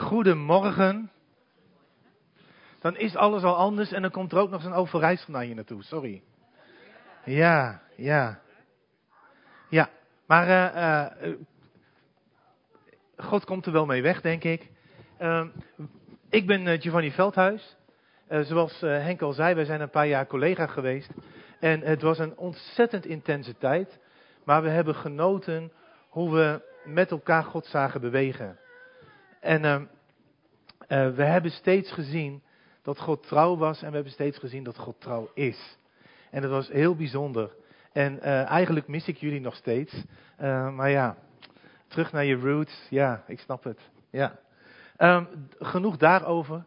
[0.00, 1.10] Goedemorgen.
[2.78, 5.54] Dan is alles al anders en dan komt er ook nog zo'n Overijssel naar je
[5.54, 5.82] naartoe.
[5.82, 6.22] Sorry.
[7.24, 8.40] Ja, ja.
[9.68, 9.88] Ja,
[10.26, 11.36] maar uh, uh,
[13.16, 14.70] God komt er wel mee weg, denk ik.
[15.20, 15.46] Uh,
[16.28, 17.76] ik ben Giovanni Veldhuis.
[18.28, 21.10] zoals Henk al zei, wij zijn een paar jaar collega geweest.
[21.58, 23.98] En het was een ontzettend intense tijd.
[24.44, 25.72] Maar we hebben genoten
[26.08, 28.58] hoe we met elkaar God zagen bewegen.
[29.40, 32.42] En uh, uh, we hebben steeds gezien
[32.82, 35.78] dat God trouw was en we hebben steeds gezien dat God trouw is.
[36.30, 37.54] En dat was heel bijzonder.
[37.92, 40.04] En uh, eigenlijk mis ik jullie nog steeds.
[40.74, 41.16] maar ja,
[41.88, 42.86] terug naar je roots.
[42.90, 43.90] Ja, ik snap het.
[44.10, 44.38] Ja.
[44.98, 46.64] Um, genoeg daarover.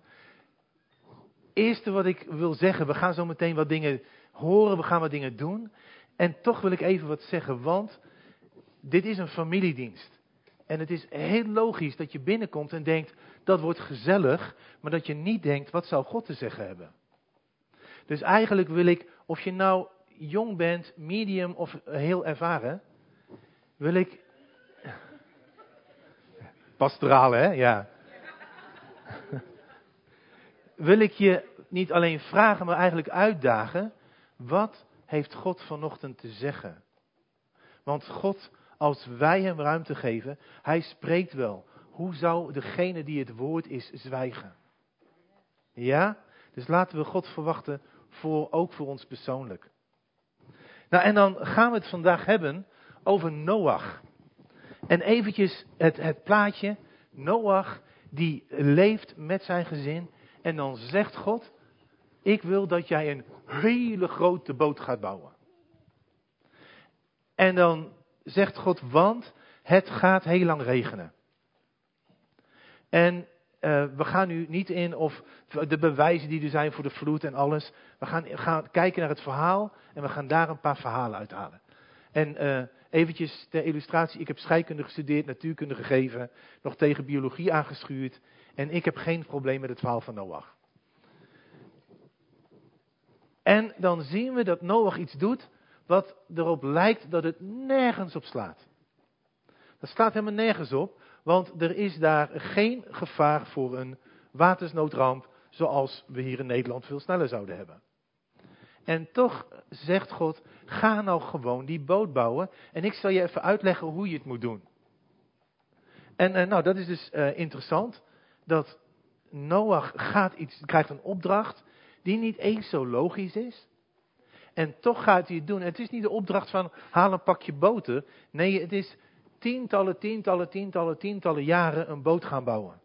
[1.54, 4.02] Eerste wat ik wil zeggen, we gaan zo meteen wat dingen
[4.32, 5.72] horen, we gaan wat dingen doen.
[6.16, 8.00] En toch wil ik even wat zeggen, want
[8.82, 10.20] dit is een familiedienst.
[10.66, 13.14] En het is heel logisch dat je binnenkomt en denkt,
[13.44, 16.92] dat wordt gezellig, maar dat je niet denkt, wat zou God te zeggen hebben?
[18.06, 22.82] Dus eigenlijk wil ik, of je nou jong bent, medium of heel ervaren,
[23.78, 24.20] wil ik.
[26.78, 27.52] Pastoraal, hè?
[27.52, 27.90] Ja.
[30.76, 33.94] wil ik je niet alleen vragen, maar eigenlijk uitdagen.
[34.36, 36.84] Wat heeft God vanochtend te zeggen?
[37.84, 38.52] Want God
[38.84, 41.66] als wij hem ruimte geven, hij spreekt wel.
[41.92, 44.56] Hoe zou degene die het woord is zwijgen?
[45.74, 46.18] Ja?
[46.54, 49.72] Dus laten we God verwachten, voor, ook voor ons persoonlijk.
[50.90, 52.68] Nou, en dan gaan we het vandaag hebben
[53.04, 54.02] over Noach.
[54.88, 56.78] En eventjes het, het plaatje.
[57.12, 60.10] Noach, die leeft met zijn gezin.
[60.42, 61.52] En dan zegt God,
[62.22, 65.32] ik wil dat jij een hele grote boot gaat bouwen.
[67.36, 69.34] En dan zegt God, want
[69.64, 71.14] het gaat heel lang regenen.
[72.90, 75.24] En uh, we gaan nu niet in of
[75.68, 77.72] de bewijzen die er zijn voor de vloed en alles.
[78.00, 81.62] We gaan, gaan kijken naar het verhaal en we gaan daar een paar verhalen uithalen.
[82.12, 86.30] En uh, eventjes ter illustratie, ik heb scheikunde gestudeerd, natuurkunde gegeven,
[86.62, 88.20] nog tegen biologie aangeschuurd.
[88.56, 90.56] En ik heb geen probleem met het verhaal van Noach.
[93.44, 95.50] En dan zien we dat Noach iets doet
[95.86, 98.68] wat erop lijkt dat het nergens op slaat.
[99.80, 103.98] Dat staat helemaal nergens op, want er is daar geen gevaar voor een
[104.32, 107.82] watersnoodramp zoals we hier in Nederland veel sneller zouden hebben.
[108.84, 113.42] En toch zegt God, ga nou gewoon die boot bouwen en ik zal je even
[113.42, 114.64] uitleggen hoe je het moet doen.
[116.16, 118.04] En uh, nou, dat is dus uh, interessant,
[118.46, 118.80] dat
[119.30, 121.64] Noach gaat iets, krijgt een opdracht
[122.04, 123.68] die niet eens zo logisch is.
[124.54, 125.62] En toch gaat hij het doen.
[125.62, 128.06] Het is niet de opdracht van haal een pakje boter.
[128.32, 128.98] Nee, het is
[129.40, 132.82] tientallen, tientallen, tientallen, tientallen jaren een boot gaan bouwen.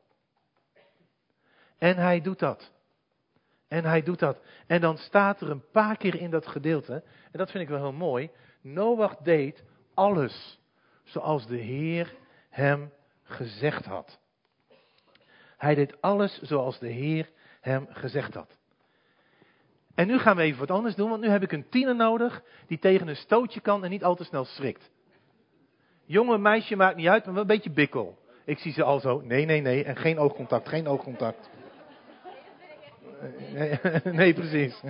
[1.78, 2.72] En hij doet dat.
[3.68, 4.40] En hij doet dat.
[4.66, 6.92] En dan staat er een paar keer in dat gedeelte,
[7.32, 8.30] en dat vind ik wel heel mooi.
[8.60, 9.64] Noach deed
[9.94, 10.60] alles
[11.04, 12.14] zoals de Heer
[12.50, 12.92] hem
[13.22, 14.20] gezegd had.
[15.56, 17.30] Hij deed alles zoals de Heer
[17.60, 18.57] hem gezegd had.
[19.98, 22.42] En nu gaan we even wat anders doen, want nu heb ik een tiener nodig
[22.66, 24.90] die tegen een stootje kan en niet al te snel schrikt.
[26.04, 28.18] Jonge meisje maakt niet uit, maar wel een beetje bikkel.
[28.44, 31.50] Ik zie ze al zo, nee, nee, nee, en geen oogcontact, geen oogcontact.
[33.52, 33.78] Nee,
[34.20, 34.80] nee precies.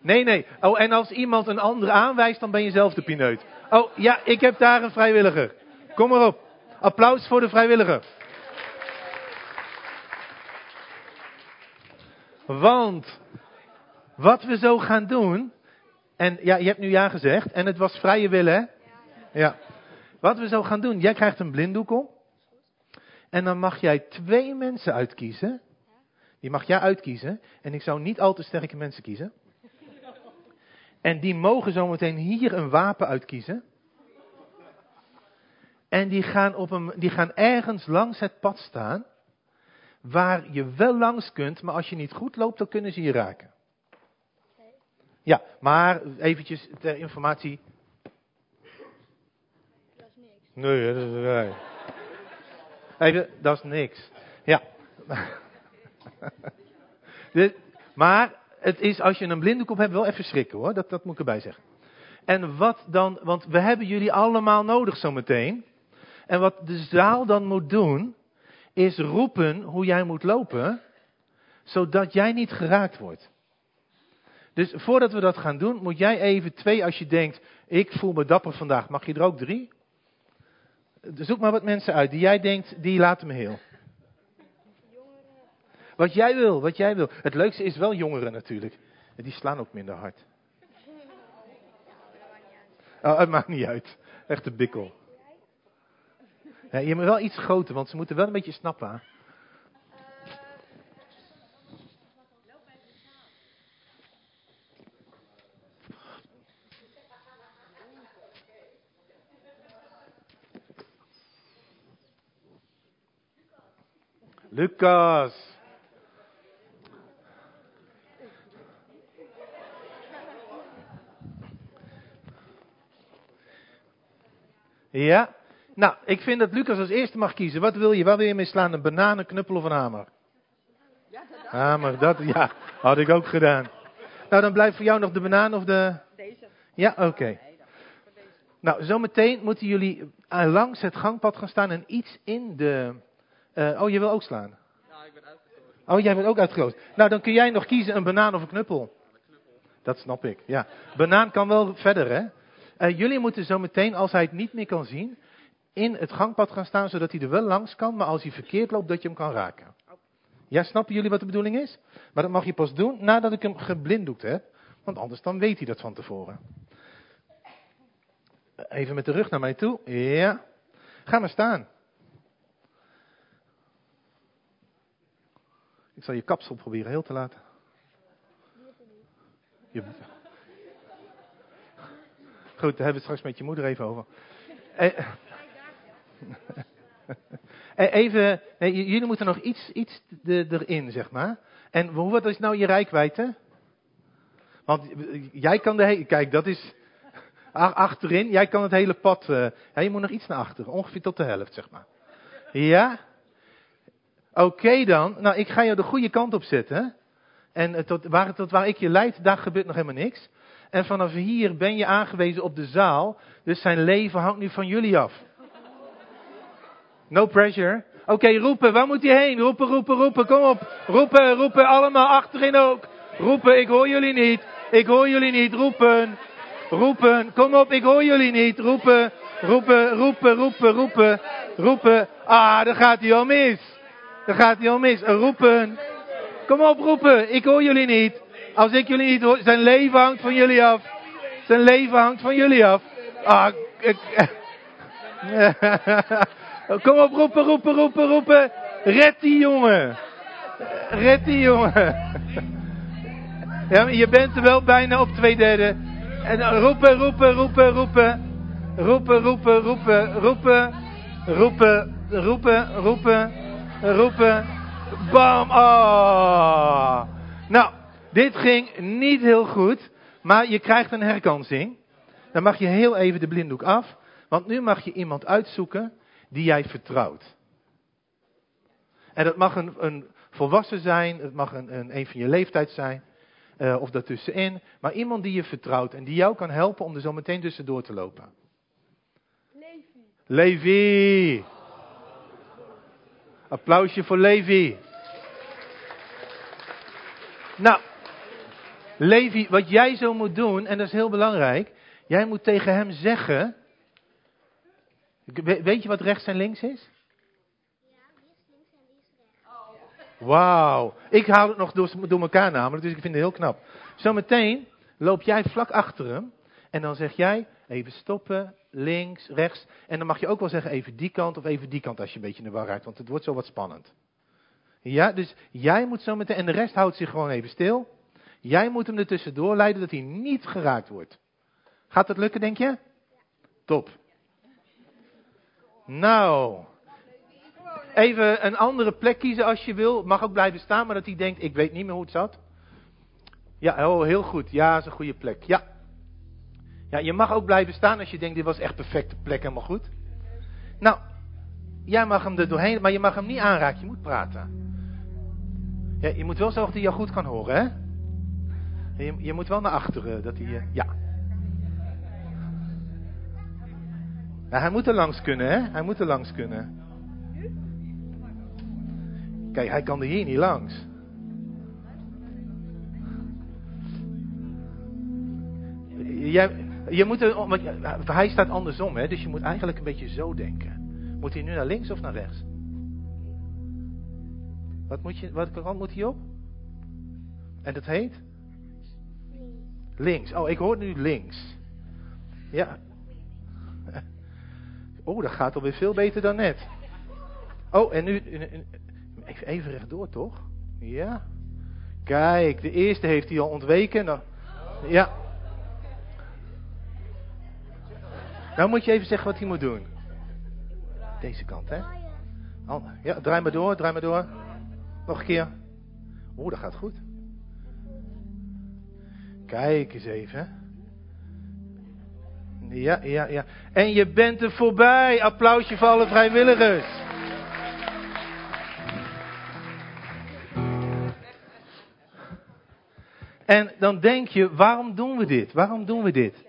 [0.00, 0.46] Nee, nee.
[0.60, 3.44] Oh, en als iemand een ander aanwijst, dan ben je zelf de pineut.
[3.70, 5.54] Oh, ja, ik heb daar een vrijwilliger.
[5.94, 6.38] Kom maar op.
[6.80, 8.04] Applaus voor de vrijwilliger.
[12.46, 13.20] Want
[14.16, 15.52] wat we zo gaan doen.
[16.16, 17.52] En ja, je hebt nu ja gezegd.
[17.52, 18.62] En het was vrije wil, hè?
[19.32, 19.56] Ja.
[20.20, 21.00] Wat we zo gaan doen.
[21.00, 22.08] Jij krijgt een blinddoek om.
[23.30, 25.60] En dan mag jij twee mensen uitkiezen.
[26.40, 27.40] Die mag jij uitkiezen.
[27.62, 29.32] En ik zou niet al te sterke mensen kiezen.
[31.00, 33.64] En die mogen zometeen hier een wapen uitkiezen.
[35.88, 39.04] En die gaan, op een, die gaan ergens langs het pad staan
[40.10, 43.12] waar je wel langs kunt, maar als je niet goed loopt, dan kunnen ze je
[43.12, 43.54] raken.
[45.22, 47.60] Ja, maar eventjes ter informatie.
[49.96, 50.50] Dat is niks.
[50.52, 51.52] Nee, dat is, nee.
[52.98, 54.10] Even, dat is niks.
[54.44, 54.62] Ja.
[57.94, 60.74] maar het is, als je een blinddoek hebt, wel even schrikken hoor.
[60.74, 61.62] Dat, dat moet ik erbij zeggen.
[62.24, 65.64] En wat dan, want we hebben jullie allemaal nodig zometeen.
[66.26, 68.15] En wat de zaal dan moet doen,
[68.76, 70.80] is roepen hoe jij moet lopen,
[71.62, 73.30] zodat jij niet geraakt wordt.
[74.52, 78.12] Dus voordat we dat gaan doen, moet jij even twee, als je denkt, ik voel
[78.12, 79.72] me dapper vandaag, mag je er ook drie?
[81.14, 83.58] zoek maar wat mensen uit die jij denkt, die laten me heel.
[85.96, 87.10] Wat jij wil, wat jij wil.
[87.22, 88.78] Het leukste is wel jongeren natuurlijk.
[89.16, 90.24] Die slaan ook minder hard.
[93.02, 93.96] Oh, het maakt niet uit.
[94.26, 94.94] Echt een bikkel.
[96.76, 99.02] Ja, je moet wel iets groter, want ze moeten wel een beetje snappen.
[114.50, 115.54] Lucas.
[124.90, 125.34] Ja?
[125.76, 127.60] Nou, ik vind dat Lucas als eerste mag kiezen.
[127.60, 128.04] Wat wil je?
[128.04, 128.72] Waar wil je mee slaan?
[128.72, 130.08] Een banaan, een knuppel of een hamer?
[131.46, 132.50] Hamer, dat ja,
[132.80, 133.66] had ik ook gedaan.
[134.30, 135.94] Nou, dan blijft voor jou nog de banaan of de...
[136.16, 136.46] Deze.
[136.74, 137.38] Ja, oké.
[138.60, 142.94] Nou, zometeen moeten jullie eh, langs het gangpad gaan staan en iets in de...
[143.52, 144.58] eh, oh, je wil ook slaan?
[144.88, 145.86] Ja, ik ben uitgekozen.
[145.86, 146.78] Oh, jij bent ook uitgekozen.
[146.94, 148.92] Nou, dan kun jij nog kiezen een banaan of een knuppel.
[149.82, 150.66] Dat snap ik, ja.
[150.96, 152.24] Banaan kan wel verder, hè.
[152.76, 155.18] Eh, jullie moeten zo meteen, als hij het niet meer kan zien,
[155.76, 158.70] in het gangpad gaan staan, zodat hij er wel langs kan, maar als hij verkeerd
[158.70, 159.74] loopt, dat je hem kan raken.
[160.48, 161.78] Ja, snappen jullie wat de bedoeling is?
[162.12, 164.44] Maar dat mag je pas doen nadat ik hem geblinddoekt heb,
[164.84, 166.38] want anders dan weet hij dat van tevoren.
[168.68, 169.80] Even met de rug naar mij toe.
[169.90, 170.44] Ja.
[171.04, 171.68] Ga maar staan.
[175.94, 177.40] Ik zal je kapsel proberen heel te laten.
[182.56, 184.04] Goed, daar hebben we het straks met je moeder even over.
[184.76, 185.06] Eh,
[187.76, 191.38] even, nee, jullie moeten nog iets, iets erin, zeg maar.
[191.70, 193.34] En hoe is nou je rijkwijde?
[194.64, 194.88] Want
[195.32, 196.74] jij kan de hele, kijk, dat is
[197.52, 201.16] achterin, jij kan het hele pad, eh, je moet nog iets naar achteren, ongeveer tot
[201.16, 201.86] de helft, zeg maar.
[202.52, 202.98] Ja?
[204.32, 206.94] Oké dan, nou ik ga jou de goede kant op zetten.
[207.52, 210.28] En eh, tot waar, tot waar ik je leid, daar gebeurt nog helemaal niks.
[210.70, 213.18] En vanaf hier ben je aangewezen op de zaal.
[213.44, 215.24] Dus zijn leven hangt nu van jullie af.
[217.08, 217.84] No pressure.
[218.06, 219.38] Oké, roepen, waar moet hij heen?
[219.38, 220.72] Roepen, roepen, roepen, kom op.
[220.86, 222.84] Roepen, roepen, allemaal achterin ook.
[223.18, 224.40] Roepen, ik hoor jullie niet.
[224.70, 226.18] Ik hoor jullie niet, roepen.
[226.70, 228.58] Roepen, kom op, ik hoor jullie niet.
[228.58, 231.20] Roepen, roepen, roepen, roepen, roepen.
[231.56, 233.58] Roepen, ah, daar gaat hij al mis.
[234.26, 235.00] Daar gaat hij al mis.
[235.00, 235.78] Roepen.
[236.46, 237.34] Kom op, roepen.
[237.34, 238.22] Ik hoor jullie niet.
[238.54, 240.82] Als ik jullie niet hoor, zijn leven hangt van jullie af.
[241.46, 242.82] Zijn leven hangt van jullie af.
[243.24, 243.96] Ah, ik...
[246.66, 248.50] Kom op, roepen, roepen, roepen, roepen.
[248.84, 249.96] Red die jongen.
[250.90, 251.94] Red die jongen.
[253.70, 255.76] Ja, je bent er wel bijna op twee derde.
[256.24, 258.24] En dan roepen, roepen, roepen, roepen.
[258.76, 260.74] Roepen, roepen, roepen, roepen.
[261.26, 263.32] Roepen, roepen, roepen,
[263.82, 264.46] roepen.
[265.12, 265.50] Bam!
[265.50, 267.02] Ah.
[267.48, 267.70] Nou,
[268.12, 269.90] dit ging niet heel goed,
[270.22, 271.76] maar je krijgt een herkansing.
[272.32, 273.96] Dan mag je heel even de blinddoek af,
[274.28, 275.92] want nu mag je iemand uitzoeken
[276.28, 277.34] die jij vertrouwt.
[279.14, 282.70] En dat mag een, een volwassen zijn, het mag een, een, een van je leeftijd
[282.70, 283.02] zijn,
[283.56, 284.60] eh, of daartussenin.
[284.80, 287.82] Maar iemand die je vertrouwt en die jou kan helpen om er zo meteen tussendoor
[287.82, 288.32] te lopen.
[289.52, 289.84] Levi.
[290.26, 291.44] Levi!
[293.48, 294.76] Applausje voor Levi.
[297.56, 297.80] Nou,
[298.96, 301.72] Levi, wat jij zo moet doen, en dat is heel belangrijk.
[302.06, 303.56] Jij moet tegen hem zeggen.
[305.26, 306.88] We- Weet je wat rechts en links is?
[310.18, 310.94] Wauw.
[311.10, 313.58] Ik haal het nog door, door elkaar namelijk, dus ik vind het heel knap.
[313.94, 314.66] Zometeen
[314.98, 316.32] loop jij vlak achter hem.
[316.70, 319.66] En dan zeg jij even stoppen, links, rechts.
[319.86, 322.10] En dan mag je ook wel zeggen even die kant of even die kant als
[322.10, 322.84] je een beetje in de war raakt.
[322.84, 323.92] Want het wordt zo wat spannend.
[324.82, 327.88] Ja, dus jij moet zo meteen, en de rest houdt zich gewoon even stil.
[328.40, 331.18] Jij moet hem er tussendoor leiden dat hij niet geraakt wordt.
[331.88, 332.78] Gaat dat lukken, denk je?
[333.64, 333.88] Top.
[335.86, 336.64] Nou.
[337.94, 340.02] Even een andere plek kiezen als je wil.
[340.02, 342.38] Mag ook blijven staan, maar dat hij denkt, ik weet niet meer hoe het zat.
[343.58, 344.50] Ja, oh, heel goed.
[344.50, 345.42] Ja, dat is een goede plek.
[345.42, 345.62] Ja.
[346.90, 349.62] Ja, je mag ook blijven staan als je denkt, dit was echt perfecte plek, helemaal
[349.62, 349.90] goed.
[350.78, 350.98] Nou,
[351.84, 354.64] jij mag hem er doorheen, maar je mag hem niet aanraken, je moet praten.
[356.00, 359.04] Ja, je moet wel zorgen dat hij jou goed kan horen, hè?
[359.04, 360.56] Je, je moet wel naar achteren, dat hij...
[360.56, 360.62] eh,
[364.46, 364.52] Ja.
[364.52, 365.70] Nou, hij moet er langs kunnen, hè?
[365.70, 366.84] Hij moet er langs kunnen.
[369.52, 370.86] Kijk, hij kan er hier niet langs.
[376.06, 379.08] Jij, je moet er, want hij staat andersom, hè?
[379.08, 380.74] Dus je moet eigenlijk een beetje zo denken.
[381.20, 382.44] Moet hij nu naar links of naar rechts?
[384.88, 386.16] Wat moet je, welke kant moet hij op?
[387.62, 388.20] En dat heet?
[389.96, 390.32] Links.
[390.32, 391.56] Oh, ik hoor nu links.
[392.50, 392.78] Ja.
[395.06, 396.68] Oh, dat gaat alweer veel beter dan net.
[397.70, 398.22] Oh, en nu.
[399.44, 400.42] Even, rechtdoor, toch?
[400.78, 401.26] Ja.
[402.04, 404.20] Kijk, de eerste heeft hij al ontweken.
[404.88, 405.10] Ja.
[408.56, 409.86] Nou moet je even zeggen wat hij moet doen.
[411.20, 411.80] Deze kant, hè?
[413.02, 414.26] Ja, draai maar door, draai maar door.
[415.06, 415.48] Nog een keer.
[416.36, 417.00] Oeh, dat gaat goed.
[419.46, 420.65] Kijk eens even.
[422.68, 423.44] Ja, ja, ja.
[423.72, 425.22] En je bent er voorbij.
[425.22, 427.04] Applausje voor alle vrijwilligers.
[433.46, 435.52] En dan denk je, waarom doen we dit?
[435.52, 436.44] Waarom doen we dit?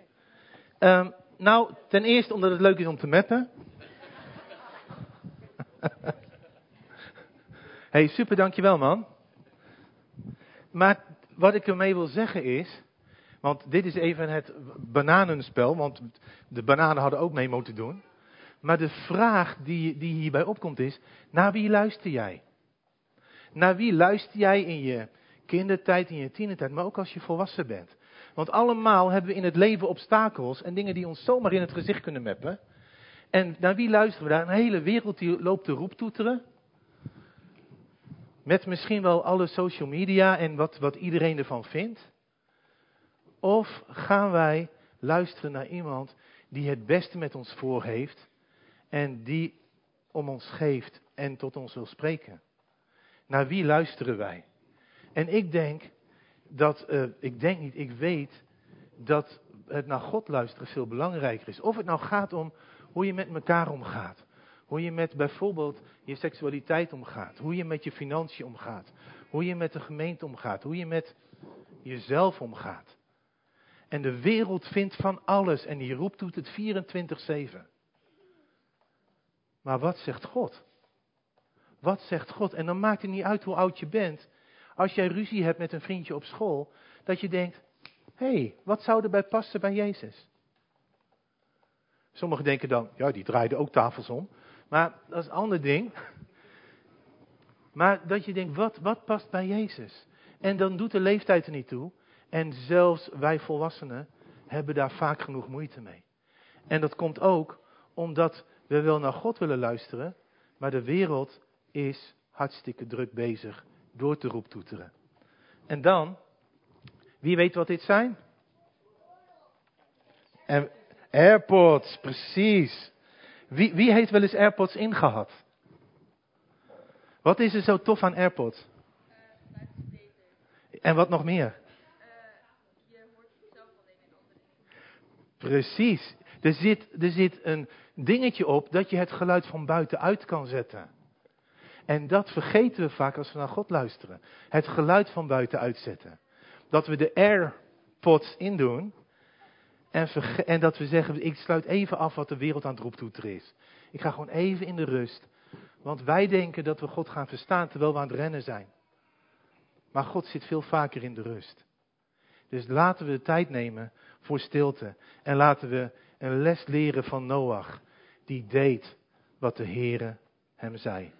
[0.80, 3.50] Um, nou, ten eerste omdat het leuk is om te mappen.
[7.90, 9.06] hey, super, dankjewel man.
[10.72, 11.04] Maar
[11.36, 12.82] wat ik ermee wil zeggen is,
[13.40, 16.02] want dit is even het bananenspel, want
[16.48, 18.04] de bananen hadden ook mee moeten doen.
[18.60, 22.42] Maar de vraag die, die hierbij opkomt is, naar wie luister jij?
[23.54, 25.08] Naar wie luister jij in je
[25.46, 27.96] kindertijd, in je tienertijd, maar ook als je volwassen bent?
[28.34, 31.72] Want allemaal hebben we in het leven obstakels en dingen die ons zomaar in het
[31.72, 32.60] gezicht kunnen meppen.
[33.30, 34.42] En naar wie luisteren we daar?
[34.42, 36.42] Een hele wereld die loopt te roeptoeteren.
[38.44, 42.12] Met misschien wel alle social media en wat, wat iedereen ervan vindt.
[43.48, 46.16] Of gaan wij luisteren naar iemand
[46.50, 48.30] die het beste met ons voor heeft
[48.90, 49.60] en die
[50.12, 52.42] om ons geeft en tot ons wil spreken?
[53.26, 54.46] Naar wie luisteren wij?
[55.14, 55.90] En ik denk
[56.48, 58.44] dat, uh, ik denk niet, ik weet
[58.96, 61.62] dat het naar God luisteren veel belangrijker is.
[61.62, 62.54] Of het nou gaat om
[62.92, 64.26] hoe je met elkaar omgaat.
[64.66, 67.38] Hoe je met bijvoorbeeld je seksualiteit omgaat.
[67.38, 68.94] Hoe je met je financiën omgaat.
[69.30, 70.64] Hoe je met de gemeente omgaat.
[70.64, 71.16] Hoe je met
[71.82, 72.97] jezelf omgaat.
[73.88, 76.50] En de wereld vindt van alles en die roept doet het
[77.54, 77.58] 24-7.
[79.62, 80.64] Maar wat zegt God?
[81.80, 82.54] Wat zegt God?
[82.54, 84.30] En dan maakt het niet uit hoe oud je bent.
[84.76, 86.72] Als jij ruzie hebt met een vriendje op school,
[87.04, 87.62] dat je denkt,
[88.16, 90.28] hé, hey, wat zou erbij passen bij Jezus?
[92.12, 94.30] Sommigen denken dan, ja, die draaiden ook tafels om.
[94.68, 95.92] Maar dat is een ander ding.
[97.74, 100.08] Maar dat je denkt, wat, wat past bij Jezus?
[100.40, 101.92] En dan doet de leeftijd er niet toe.
[102.30, 104.08] En zelfs wij volwassenen
[104.48, 106.04] hebben daar vaak genoeg moeite mee.
[106.68, 107.60] En dat komt ook
[107.94, 110.16] omdat we wel naar God willen luisteren,
[110.58, 111.40] maar de wereld
[111.72, 114.92] is hartstikke druk bezig door te roeptoeteren.
[115.66, 116.18] En dan,
[117.20, 118.18] wie weet wat dit zijn?
[121.12, 122.92] AirPods, precies.
[123.48, 125.32] Wie, wie heeft wel eens AirPods ingehad?
[127.22, 128.66] Wat is er zo tof aan AirPods?
[130.82, 131.60] En wat nog meer?
[135.38, 136.16] Precies.
[136.42, 140.90] Er zit, er zit een dingetje op dat je het geluid van buitenuit kan zetten.
[141.86, 144.22] En dat vergeten we vaak als we naar God luisteren.
[144.50, 146.20] Het geluid van buiten uitzetten.
[146.70, 148.94] Dat we de AirPods indoen.
[149.92, 150.08] En,
[150.46, 153.54] en dat we zeggen, ik sluit even af wat de wereld aan het roeptoeteren is.
[153.92, 155.28] Ik ga gewoon even in de rust.
[155.82, 158.68] Want wij denken dat we God gaan verstaan terwijl we aan het rennen zijn.
[159.92, 161.66] Maar God zit veel vaker in de rust.
[162.50, 163.92] Dus laten we de tijd nemen
[164.28, 164.96] voor stilte.
[165.24, 167.82] En laten we een les leren van Noach.
[168.26, 168.98] Die deed
[169.40, 170.18] wat de Heere
[170.56, 171.14] hem zei.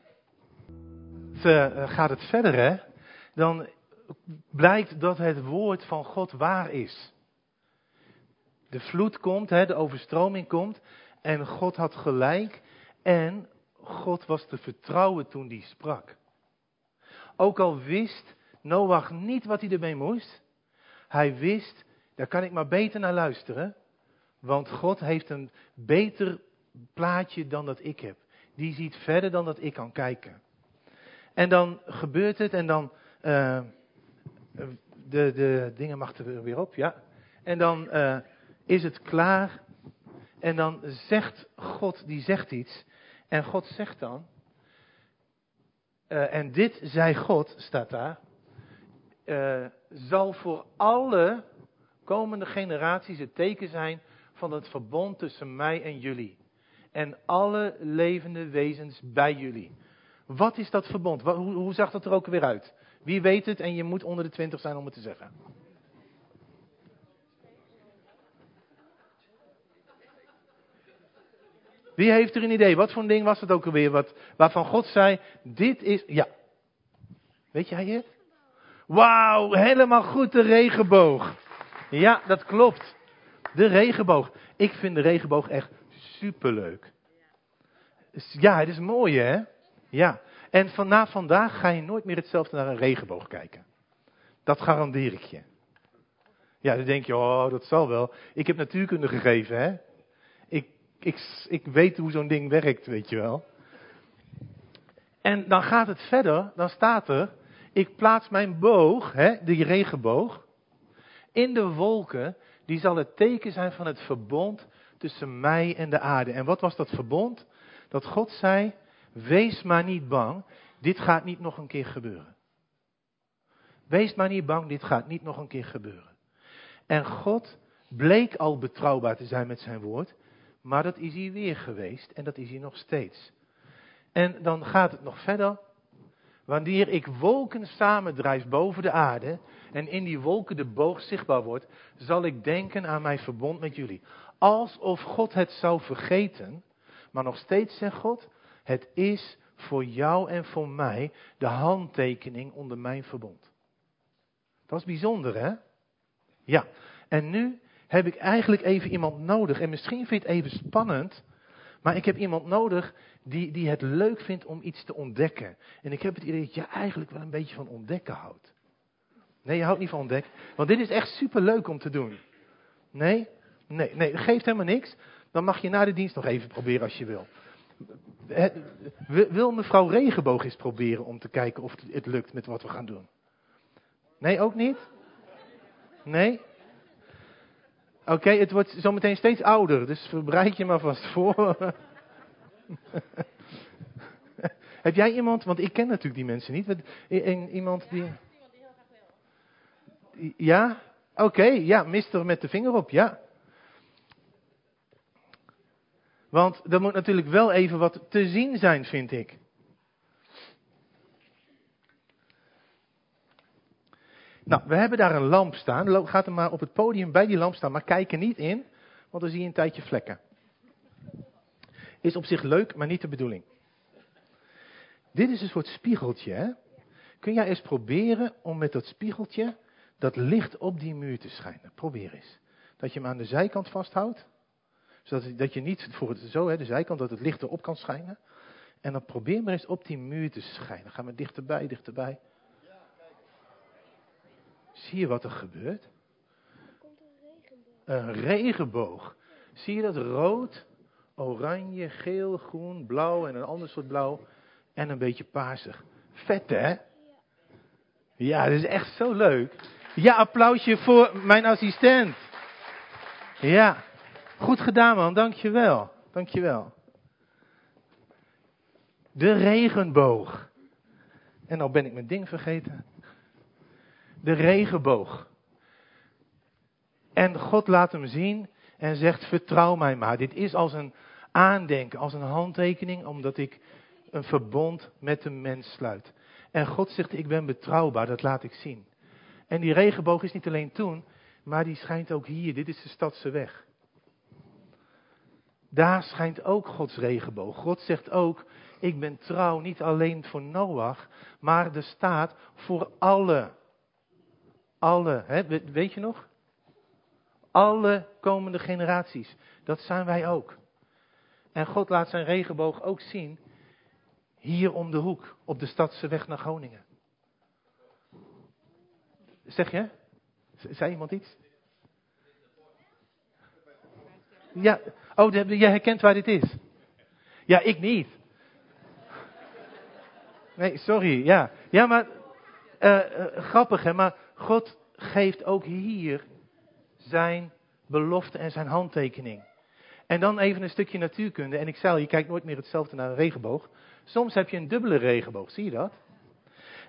[1.46, 2.78] Uh, gaat het verder, hè?
[3.34, 3.68] Dan
[4.52, 7.14] blijkt dat het woord van God waar is.
[8.70, 10.82] De vloed komt, hè, de overstroming komt.
[11.22, 12.62] En God had gelijk.
[13.04, 13.50] En
[13.82, 16.16] God was te vertrouwen toen hij sprak.
[17.36, 20.42] Ook al wist Noach niet wat hij ermee moest.
[21.08, 21.86] Hij wist,
[22.18, 23.76] daar kan ik maar beter naar luisteren.
[24.40, 26.40] Want God heeft een beter
[26.94, 28.18] plaatje dan dat ik heb.
[28.56, 30.42] Die ziet verder dan dat ik kan kijken.
[31.34, 32.92] En dan gebeurt het en dan.
[33.22, 33.62] Uh,
[35.10, 36.96] de, de dingen mag er weer op, ja.
[37.44, 38.18] En dan uh,
[38.66, 39.62] is het klaar.
[40.40, 42.86] En dan zegt God, die zegt iets.
[43.28, 44.28] En God zegt dan.
[46.08, 48.20] Uh, en dit zei God, staat daar
[49.90, 51.44] zal voor alle
[52.08, 54.02] komende generaties het teken zijn
[54.34, 56.38] van het verbond tussen mij en jullie.
[56.92, 59.72] En alle levende wezens bij jullie.
[60.26, 61.22] Wat is dat verbond?
[61.22, 62.74] Hoe, hoe zag dat er ook weer uit?
[63.04, 65.32] Wie weet het en je moet onder de twintig zijn om het te zeggen.
[71.96, 72.76] Wie heeft er een idee?
[72.76, 73.92] Wat voor een ding was het ook alweer?
[73.92, 76.28] Wat, waarvan God zei, dit is, ja.
[77.52, 78.06] Weet jij het?
[78.88, 81.47] Wauw, helemaal goed, de regenboog.
[81.90, 82.96] Ja, dat klopt.
[83.54, 84.32] De regenboog.
[84.56, 86.92] Ik vind de regenboog echt superleuk.
[88.32, 89.40] Ja, het is mooi hè?
[89.90, 90.22] Ja.
[90.50, 93.66] En vanaf vandaag ga je nooit meer hetzelfde naar een regenboog kijken.
[94.44, 95.42] Dat garandeer ik je.
[96.60, 98.14] Ja, dan denk je, oh, dat zal wel.
[98.34, 99.76] Ik heb natuurkunde gegeven, hè?
[100.48, 100.68] Ik,
[101.00, 103.46] ik, ik weet hoe zo'n ding werkt, weet je wel.
[105.22, 107.30] En dan gaat het verder, dan staat er,
[107.74, 110.47] ik plaats mijn boog, hè, die regenboog,
[111.38, 114.68] in de wolken, die zal het teken zijn van het verbond
[114.98, 116.32] tussen mij en de aarde.
[116.32, 117.46] En wat was dat verbond?
[117.90, 118.74] Dat God zei,
[119.12, 120.44] wees maar niet bang,
[120.80, 122.36] dit gaat niet nog een keer gebeuren.
[123.88, 126.16] Wees maar niet bang, dit gaat niet nog een keer gebeuren.
[126.86, 127.58] En God
[127.90, 130.14] bleek al betrouwbaar te zijn met zijn woord,
[130.62, 133.32] maar dat is hij weer geweest en dat is hij nog steeds.
[134.12, 135.60] En dan gaat het nog verder.
[136.48, 139.40] Wanneer ik wolken samendrijf boven de aarde
[139.72, 143.76] en in die wolken de boog zichtbaar wordt, zal ik denken aan mijn verbond met
[143.76, 144.02] jullie.
[144.38, 146.64] Alsof God het zou vergeten,
[147.12, 148.30] maar nog steeds zegt God,
[148.64, 153.52] het is voor jou en voor mij de handtekening onder mijn verbond.
[154.66, 155.54] Dat is bijzonder, hè?
[156.44, 156.66] Ja,
[157.08, 159.60] en nu heb ik eigenlijk even iemand nodig.
[159.60, 161.24] En misschien vind je het even spannend,
[161.88, 165.58] maar ik heb iemand nodig die, die het leuk vindt om iets te ontdekken.
[165.82, 168.54] En ik heb het idee dat je eigenlijk wel een beetje van ontdekken houdt.
[169.44, 170.32] Nee, je houdt niet van ontdekken.
[170.56, 172.18] Want dit is echt super leuk om te doen.
[172.92, 173.28] Nee?
[173.68, 174.96] Nee, nee, geeft helemaal niks.
[175.32, 177.28] Dan mag je na de dienst nog even proberen als je wil.
[179.30, 182.86] Wil mevrouw Regenboog eens proberen om te kijken of het lukt met wat we gaan
[182.86, 183.08] doen?
[184.20, 184.78] Nee, ook niet?
[186.04, 186.42] Nee?
[188.10, 191.58] Oké, het wordt zometeen steeds ouder, dus bereid je maar vast voor.
[194.82, 196.76] Heb jij iemand, want ik ken natuurlijk die mensen niet,
[197.52, 198.12] iemand die...
[200.38, 200.82] Ja?
[201.16, 203.20] Oké, ja, mister met de vinger op, ja.
[206.30, 209.38] Want er moet natuurlijk wel even wat te zien zijn, vind ik.
[214.48, 216.08] Nou, we hebben daar een lamp staan.
[216.08, 218.66] Gaat er maar op het podium bij die lamp staan, maar kijk er niet in,
[219.10, 220.20] want dan zie je een tijdje vlekken.
[222.02, 223.44] Is op zich leuk, maar niet de bedoeling.
[225.12, 226.34] Dit is een soort spiegeltje.
[226.34, 226.50] Hè?
[227.20, 229.56] Kun jij eens proberen om met dat spiegeltje
[229.98, 231.72] dat licht op die muur te schijnen?
[231.76, 232.40] Probeer eens.
[232.78, 234.26] Dat je hem aan de zijkant vasthoudt.
[235.04, 237.76] Zodat dat je niet voor het, zo, hè, de zijkant, dat het licht erop kan
[237.76, 238.18] schijnen.
[238.82, 240.92] En dan probeer maar eens op die muur te schijnen.
[240.92, 242.20] Ga maar dichterbij, dichterbij.
[244.78, 245.90] Zie je wat er gebeurt?
[247.86, 249.16] Een regenboog.
[249.54, 250.66] Zie je dat rood,
[251.16, 254.20] oranje, geel, groen, blauw en een ander soort blauw.
[254.74, 255.84] En een beetje paarsig.
[256.12, 256.76] Vet hè?
[258.16, 259.54] Ja, dat is echt zo leuk.
[259.96, 262.16] Ja, applausje voor mijn assistent.
[263.40, 263.84] Ja,
[264.38, 265.92] goed gedaan man, dankjewel.
[266.12, 266.74] Dankjewel.
[269.12, 270.50] De regenboog.
[271.48, 272.86] En nou ben ik mijn ding vergeten
[274.22, 275.28] de regenboog.
[277.14, 280.18] En God laat hem zien en zegt: Vertrouw mij maar.
[280.18, 280.94] Dit is als een
[281.32, 283.60] aandenken, als een handtekening, omdat ik
[284.12, 286.14] een verbond met een mens sluit.
[286.52, 288.86] En God zegt: Ik ben betrouwbaar, dat laat ik zien.
[289.48, 291.04] En die regenboog is niet alleen toen,
[291.44, 292.54] maar die schijnt ook hier.
[292.54, 293.66] Dit is de stadse weg.
[295.70, 297.56] Daar schijnt ook Gods regenboog.
[297.56, 298.46] God zegt ook:
[298.80, 301.08] Ik ben trouw niet alleen voor Noach,
[301.40, 303.52] maar er staat voor alle
[304.80, 306.28] alle, hè, weet je nog?
[307.52, 309.36] Alle komende generaties.
[309.64, 310.58] Dat zijn wij ook.
[311.52, 313.40] En God laat zijn regenboog ook zien.
[314.40, 316.86] Hier om de hoek, op de stadse weg naar Groningen.
[319.46, 319.90] Zeg je?
[320.56, 321.38] Zei iemand iets?
[324.54, 324.80] Ja,
[325.16, 326.56] oh, jij herkent waar dit is.
[327.46, 328.08] Ja, ik niet.
[330.56, 331.52] Nee, sorry, ja.
[331.70, 332.08] Ja, maar
[332.80, 333.00] uh,
[333.38, 336.26] grappig hè, maar God geeft ook hier
[336.98, 337.52] zijn
[337.88, 339.44] belofte en zijn handtekening.
[340.08, 341.58] En dan even een stukje natuurkunde.
[341.58, 343.70] En ik zei je kijkt nooit meer hetzelfde naar een regenboog.
[344.04, 345.94] Soms heb je een dubbele regenboog, zie je dat?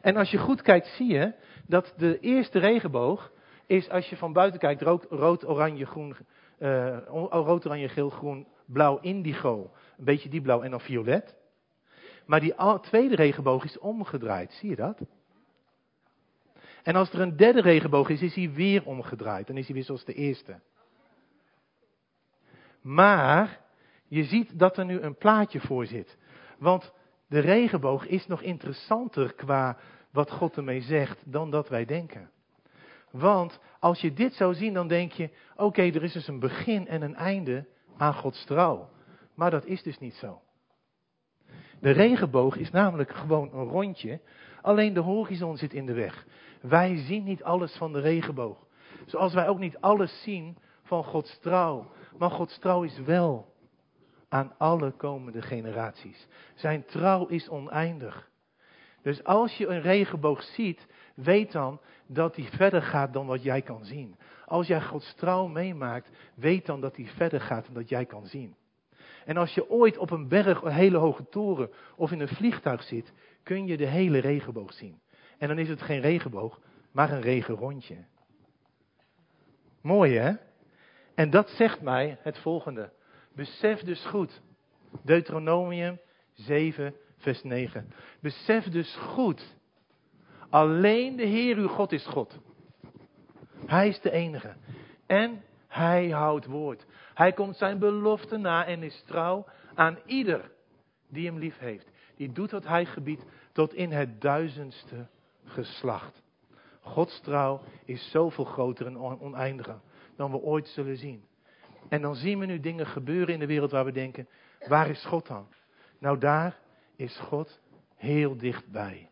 [0.00, 1.32] En als je goed kijkt, zie je
[1.66, 3.32] dat de eerste regenboog
[3.66, 6.16] is als je van buiten kijkt rood, rood oranje, groen,
[6.58, 6.98] uh,
[7.30, 9.70] rood, oranje, geel, groen, blauw, indigo.
[9.98, 11.36] Een beetje die blauw en dan violet.
[12.26, 15.00] Maar die tweede regenboog is omgedraaid, zie je dat?
[16.82, 19.46] En als er een derde regenboog is, is hij weer omgedraaid.
[19.46, 20.60] Dan is hij weer zoals de eerste.
[22.82, 23.60] Maar
[24.08, 26.18] je ziet dat er nu een plaatje voor zit.
[26.58, 26.92] Want
[27.28, 29.78] de regenboog is nog interessanter qua
[30.10, 32.30] wat God ermee zegt dan dat wij denken.
[33.10, 36.86] Want als je dit zou zien, dan denk je, oké, er is dus een begin
[36.86, 38.88] en een einde aan Gods trouw.
[39.34, 40.40] Maar dat is dus niet zo.
[41.80, 44.20] De regenboog is namelijk gewoon een rondje,
[44.62, 46.26] alleen de horizon zit in de weg.
[46.60, 48.66] Wij zien niet alles van de regenboog.
[49.06, 51.90] Zoals wij ook niet alles zien van Gods trouw.
[52.18, 53.54] Maar Gods trouw is wel
[54.28, 56.26] aan alle komende generaties.
[56.54, 58.30] Zijn trouw is oneindig.
[59.02, 63.62] Dus als je een regenboog ziet, weet dan dat die verder gaat dan wat jij
[63.62, 64.16] kan zien.
[64.44, 68.26] Als jij Gods trouw meemaakt, weet dan dat die verder gaat dan dat jij kan
[68.26, 68.56] zien.
[69.24, 72.82] En als je ooit op een berg, een hele hoge toren of in een vliegtuig
[72.82, 75.00] zit, kun je de hele regenboog zien.
[75.38, 76.60] En dan is het geen regenboog,
[76.92, 77.96] maar een regenrondje.
[79.80, 80.32] Mooi hè?
[81.14, 82.92] En dat zegt mij het volgende.
[83.34, 84.40] Besef dus goed.
[85.02, 86.00] Deuteronomium
[86.32, 87.92] 7, vers 9.
[88.20, 89.56] Besef dus goed.
[90.50, 92.38] Alleen de Heer uw God is God.
[93.66, 94.54] Hij is de enige.
[95.06, 96.86] En hij houdt woord.
[97.14, 100.50] Hij komt zijn belofte na en is trouw aan ieder
[101.08, 101.90] die hem lief heeft.
[102.16, 105.08] Die doet wat hij gebiedt tot in het duizendste
[105.48, 106.22] geslacht.
[106.80, 109.80] Gods trouw is zoveel groter en oneindiger
[110.16, 111.24] dan we ooit zullen zien.
[111.88, 114.28] En dan zien we nu dingen gebeuren in de wereld waar we denken,
[114.68, 115.46] waar is God dan?
[115.98, 116.58] Nou daar
[116.96, 117.60] is God
[117.96, 119.08] heel dichtbij.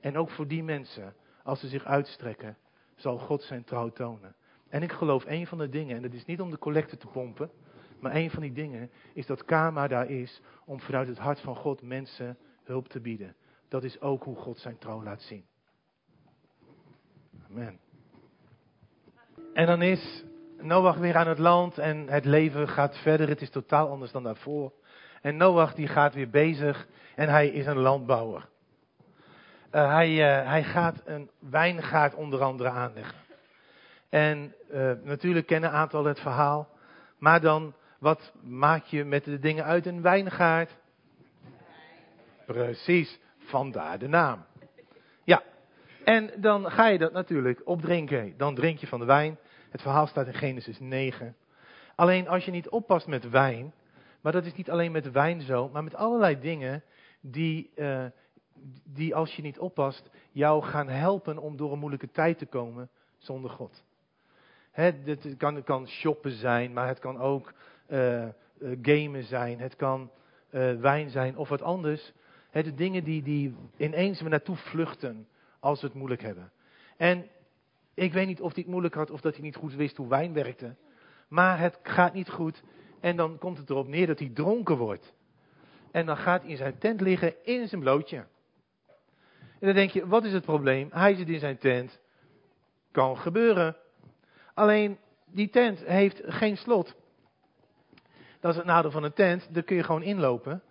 [0.00, 2.56] En ook voor die mensen, als ze zich uitstrekken,
[2.96, 4.34] zal God zijn trouw tonen.
[4.68, 7.06] En ik geloof een van de dingen, en dat is niet om de collecte te
[7.06, 7.50] pompen,
[8.00, 11.56] maar een van die dingen is dat Kama daar is om vanuit het hart van
[11.56, 13.36] God mensen hulp te bieden.
[13.68, 15.44] Dat is ook hoe God zijn trouw laat zien.
[19.54, 20.24] En dan is
[20.58, 23.28] Noach weer aan het land en het leven gaat verder.
[23.28, 24.72] Het is totaal anders dan daarvoor.
[25.22, 28.48] En Noach die gaat weer bezig en hij is een landbouwer.
[29.72, 33.18] Uh, hij, uh, hij gaat een wijngaard onder andere aanleggen.
[34.08, 36.68] En uh, natuurlijk kennen een aantal het verhaal.
[37.18, 40.76] Maar dan, wat maak je met de dingen uit een wijngaard?
[42.46, 44.44] Precies, vandaar de naam.
[46.04, 48.34] En dan ga je dat natuurlijk opdrinken.
[48.36, 49.38] Dan drink je van de wijn.
[49.70, 51.36] Het verhaal staat in Genesis 9.
[51.94, 53.72] Alleen als je niet oppast met wijn,
[54.20, 56.82] maar dat is niet alleen met wijn zo, maar met allerlei dingen
[57.20, 58.04] die, uh,
[58.84, 62.90] die als je niet oppast, jou gaan helpen om door een moeilijke tijd te komen
[63.18, 63.84] zonder God.
[64.70, 67.52] Het kan, kan, shoppen zijn, maar het kan ook
[67.88, 68.24] uh,
[68.82, 70.10] gamen zijn, het kan
[70.80, 72.12] wijn zijn of wat anders.
[72.50, 75.26] De dingen die, die ineens we naartoe vluchten
[75.62, 76.52] als we het moeilijk hebben.
[76.96, 77.28] En
[77.94, 80.08] ik weet niet of hij het moeilijk had of dat hij niet goed wist hoe
[80.08, 80.76] wijn werkte.
[81.28, 82.62] Maar het gaat niet goed.
[83.00, 85.12] En dan komt het erop neer dat hij dronken wordt.
[85.90, 88.16] En dan gaat hij in zijn tent liggen in zijn blootje.
[88.16, 90.88] En dan denk je, wat is het probleem?
[90.92, 92.00] Hij zit in zijn tent.
[92.90, 93.76] Kan gebeuren.
[94.54, 96.94] Alleen, die tent heeft geen slot.
[98.40, 99.54] Dat is het nadeel van een tent.
[99.54, 100.62] Daar kun je gewoon inlopen.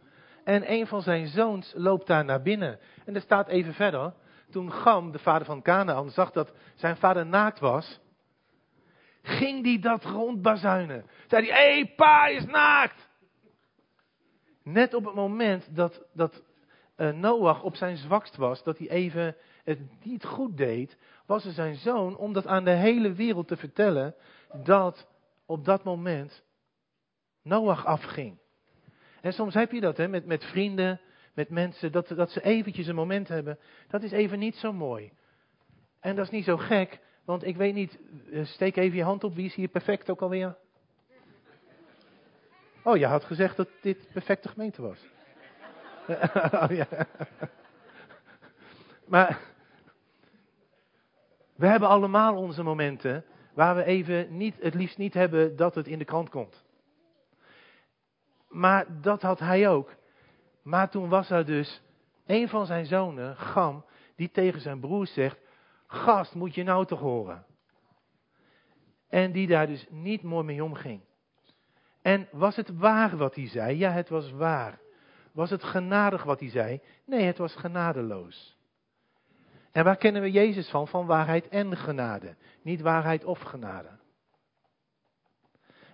[0.44, 2.80] En een van zijn zoons loopt daar naar binnen.
[3.06, 4.14] En er staat even verder
[4.52, 8.00] toen Gam, de vader van Canaan, zag dat zijn vader naakt was,
[9.22, 11.06] ging die dat rondbazuinen.
[11.28, 13.10] Zei hij, hé, hey, pa is naakt!
[14.64, 16.44] Net op het moment dat, dat
[16.98, 21.52] uh, Noach op zijn zwakst was, dat hij even het niet goed deed, was er
[21.52, 24.16] zijn zoon om dat aan de hele wereld te vertellen,
[24.64, 25.08] dat
[25.46, 26.44] op dat moment
[27.44, 28.40] Noach afging.
[29.22, 31.02] En soms heb je dat hè, met, met vrienden,
[31.34, 33.60] met mensen, dat, dat ze eventjes een moment hebben.
[33.88, 35.12] Dat is even niet zo mooi.
[36.00, 38.00] En dat is niet zo gek, want ik weet niet,
[38.32, 40.58] eh, steek even je hand op, wie is hier perfect ook alweer?
[42.84, 45.00] Oh, je had gezegd dat dit perfecte gemeente was.
[46.64, 46.88] oh, ja.
[49.06, 49.40] Maar
[51.56, 55.88] we hebben allemaal onze momenten waar we even niet, het liefst niet hebben dat het
[55.88, 56.64] in de krant komt.
[58.50, 59.96] Maar dat had hij ook.
[60.62, 61.82] Maar toen was er dus
[62.26, 65.40] een van zijn zonen, Gam, die tegen zijn broer zegt:
[65.88, 67.46] Gast, moet je nou toch horen?
[69.10, 71.02] En die daar dus niet mooi mee omging.
[72.02, 73.78] En was het waar wat hij zei?
[73.78, 74.80] Ja, het was waar.
[75.32, 76.82] Was het genadig wat hij zei?
[77.06, 78.58] Nee, het was genadeloos.
[79.72, 80.88] En waar kennen we Jezus van?
[80.88, 82.36] Van waarheid en genade.
[82.62, 83.90] Niet waarheid of genade.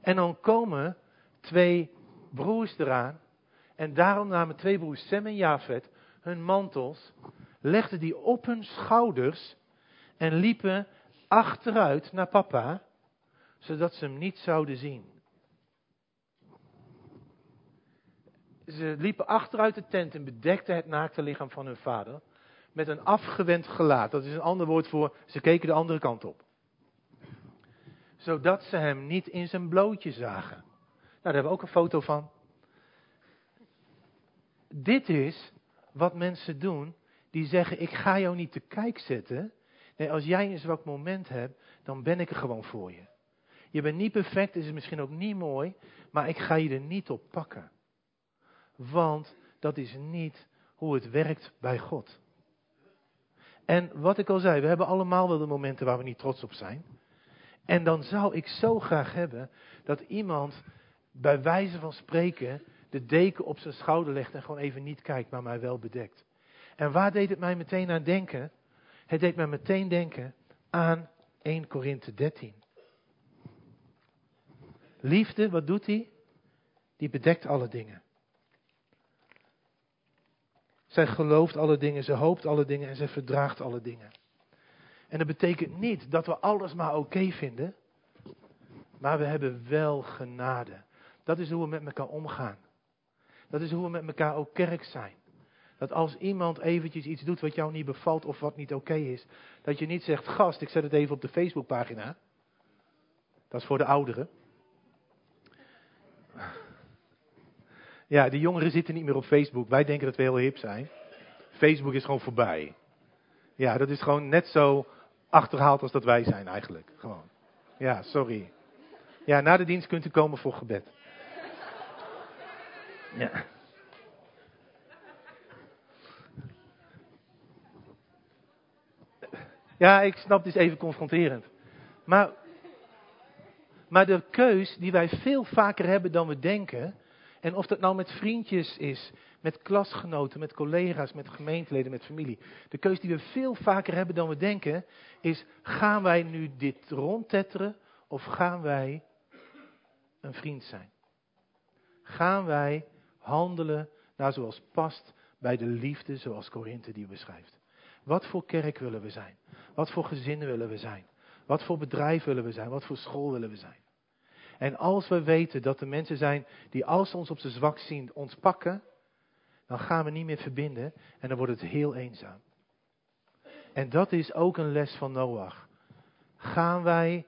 [0.02, 0.98] En dan komen
[1.40, 1.92] twee
[2.34, 3.20] broers eraan
[3.78, 5.90] en daarom namen twee broers Sem en Jafet
[6.22, 7.14] hun mantels,
[7.62, 9.56] legden die op hun schouders
[10.18, 10.88] en liepen
[11.28, 12.82] achteruit naar papa,
[13.58, 15.16] zodat ze hem niet zouden zien.
[18.68, 22.22] ze liepen achteruit de tent en bedekten het naakte lichaam van hun vader
[22.72, 24.12] met een afgewend gelaat.
[24.12, 26.44] Dat is een ander woord voor, ze keken de andere kant op.
[28.16, 30.58] Zodat ze hem niet in zijn blootje zagen.
[30.58, 32.30] Nou, daar hebben we ook een foto van.
[34.70, 35.52] Dit is
[35.92, 36.96] wat mensen doen
[37.30, 39.52] die zeggen, ik ga jou niet te kijk zetten.
[39.98, 43.08] Nee, als jij een zwak moment hebt, dan ben ik er gewoon voor je.
[43.70, 45.76] Je bent niet perfect, is misschien ook niet mooi,
[46.12, 47.72] maar ik ga je er niet op pakken.
[48.76, 52.20] Want dat is niet hoe het werkt bij God.
[53.66, 56.44] En wat ik al zei, we hebben allemaal wel de momenten waar we niet trots
[56.44, 56.86] op zijn.
[57.66, 59.50] En dan zou ik zo graag hebben
[59.84, 60.64] dat iemand
[61.12, 65.30] bij wijze van spreken de deken op zijn schouder legt en gewoon even niet kijkt,
[65.30, 66.26] maar mij wel bedekt.
[66.76, 68.52] En waar deed het mij meteen aan denken?
[69.06, 70.36] Het deed mij meteen denken
[70.70, 71.10] aan
[71.42, 72.54] 1 Korinthe 13.
[75.00, 76.10] Liefde, wat doet hij?
[76.98, 78.02] Die bedekt alle dingen.
[80.86, 84.12] Zij gelooft alle dingen, ze hoopt alle dingen en ze verdraagt alle dingen.
[85.08, 87.76] En dat betekent niet dat we alles maar oké vinden,
[88.98, 90.82] maar we hebben wel genade.
[91.24, 92.58] Dat is hoe we met elkaar omgaan.
[93.50, 95.14] Dat is hoe we met elkaar ook kerk zijn.
[95.78, 99.26] Dat als iemand eventjes iets doet wat jou niet bevalt of wat niet oké is,
[99.62, 102.18] dat je niet zegt, gast, ik zet het even op de Facebookpagina.
[103.50, 104.30] Dat is voor de ouderen.
[108.08, 109.70] Ja, de jongeren zitten niet meer op Facebook.
[109.70, 110.90] Wij denken dat we heel hip zijn.
[111.52, 112.76] Facebook is gewoon voorbij.
[113.56, 114.86] Ja, dat is gewoon net zo
[115.30, 116.92] achterhaald als dat wij zijn eigenlijk.
[116.98, 117.30] Gewoon.
[117.78, 118.52] Ja, sorry.
[119.26, 120.92] Ja, na de dienst kunt u komen voor gebed.
[123.16, 123.46] Ja.
[129.78, 131.46] Ja, ik snap, het is even confronterend.
[132.06, 132.30] Maar,
[133.88, 136.96] maar de keus die wij veel vaker hebben dan we denken,
[137.40, 142.40] en of dat nou met vriendjes is, met klasgenoten, met collega's, met gemeenteleden, met familie.
[142.70, 144.86] De keus die we veel vaker hebben dan we denken,
[145.22, 147.76] is gaan wij nu dit rondtetteren
[148.08, 149.04] of gaan wij
[150.22, 150.92] een vriend zijn?
[152.04, 152.86] Gaan wij
[153.28, 157.60] handelen naar zoals past bij de liefde zoals Korinthe die beschrijft?
[158.04, 159.38] Wat voor kerk willen we zijn?
[159.74, 161.06] Wat voor gezin willen we zijn?
[161.46, 162.70] Wat voor bedrijf willen we zijn?
[162.70, 163.86] Wat voor school willen we zijn?
[164.58, 167.78] En als we weten dat er mensen zijn die als ze ons op zijn zwak
[167.78, 168.84] zien ons pakken,
[169.68, 172.42] dan gaan we niet meer verbinden en dan wordt het heel eenzaam.
[173.74, 175.68] En dat is ook een les van Noach.
[176.36, 177.26] Gaan wij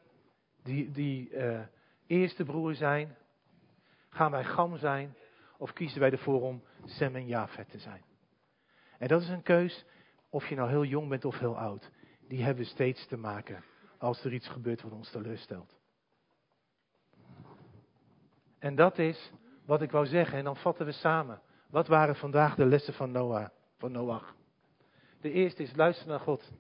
[0.64, 1.60] die, die uh,
[2.08, 3.16] eerste broer zijn?
[4.10, 5.16] Gaan wij Gam zijn?
[5.60, 8.04] Of kiezen wij ervoor om Sem en Jafet te zijn?
[8.98, 9.86] En dat is een keus,
[10.30, 11.92] of je nou heel jong bent of heel oud.
[12.28, 13.64] Die hebben we steeds te maken
[13.98, 15.78] als er iets gebeurt wat ons teleurstelt.
[18.60, 19.32] En dat is
[19.66, 20.38] wat ik wou zeggen.
[20.38, 21.42] En dan vatten we samen.
[21.70, 24.36] Wat waren vandaag de lessen van Noah, van Noach?
[25.22, 26.52] De eerste is luister naar God.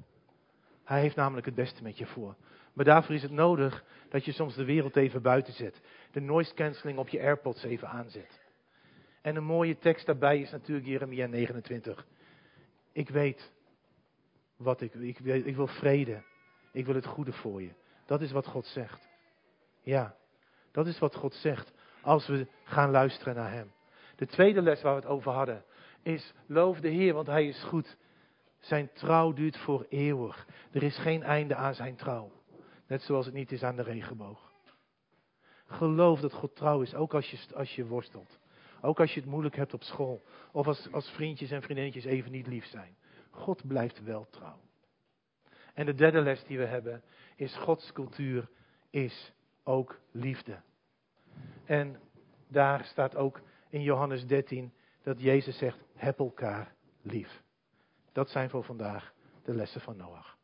[0.83, 2.35] Hij heeft namelijk het beste met je voor.
[2.73, 5.81] Maar daarvoor is het nodig dat je soms de wereld even buiten zet.
[6.11, 8.48] De noise cancelling op je AirPods even aanzet.
[9.21, 12.05] En een mooie tekst daarbij is natuurlijk Jeremia 29.
[12.91, 13.51] Ik weet
[14.57, 16.23] wat ik, ik, ik wil vrede.
[16.71, 17.71] Ik wil het goede voor je.
[18.05, 19.09] Dat is wat God zegt.
[19.81, 20.15] Ja,
[20.71, 23.71] dat is wat God zegt als we gaan luisteren naar Hem.
[24.15, 25.63] De tweede les waar we het over hadden
[26.01, 27.97] is loof de Heer, want Hij is goed.
[28.59, 30.47] Zijn trouw duurt voor eeuwig.
[30.71, 32.31] Er is geen einde aan zijn trouw.
[32.87, 34.51] Net zoals het niet is aan de regenboog.
[35.65, 38.39] Geloof dat God trouw is, ook als je, als je worstelt.
[38.81, 40.21] Ook als je het moeilijk hebt op school.
[40.51, 42.95] Of als, als vriendjes en vriendinnetjes even niet lief zijn.
[43.29, 44.59] God blijft wel trouw.
[45.73, 47.03] En de derde les die we hebben
[47.35, 48.49] is Gods cultuur
[48.89, 50.61] is ook liefde.
[51.65, 51.99] En
[52.47, 57.43] daar staat ook in Johannes 13 dat Jezus zegt, heb elkaar lief.
[58.11, 59.13] Dat zijn voor vandaag
[59.43, 60.38] de lessen van Noach.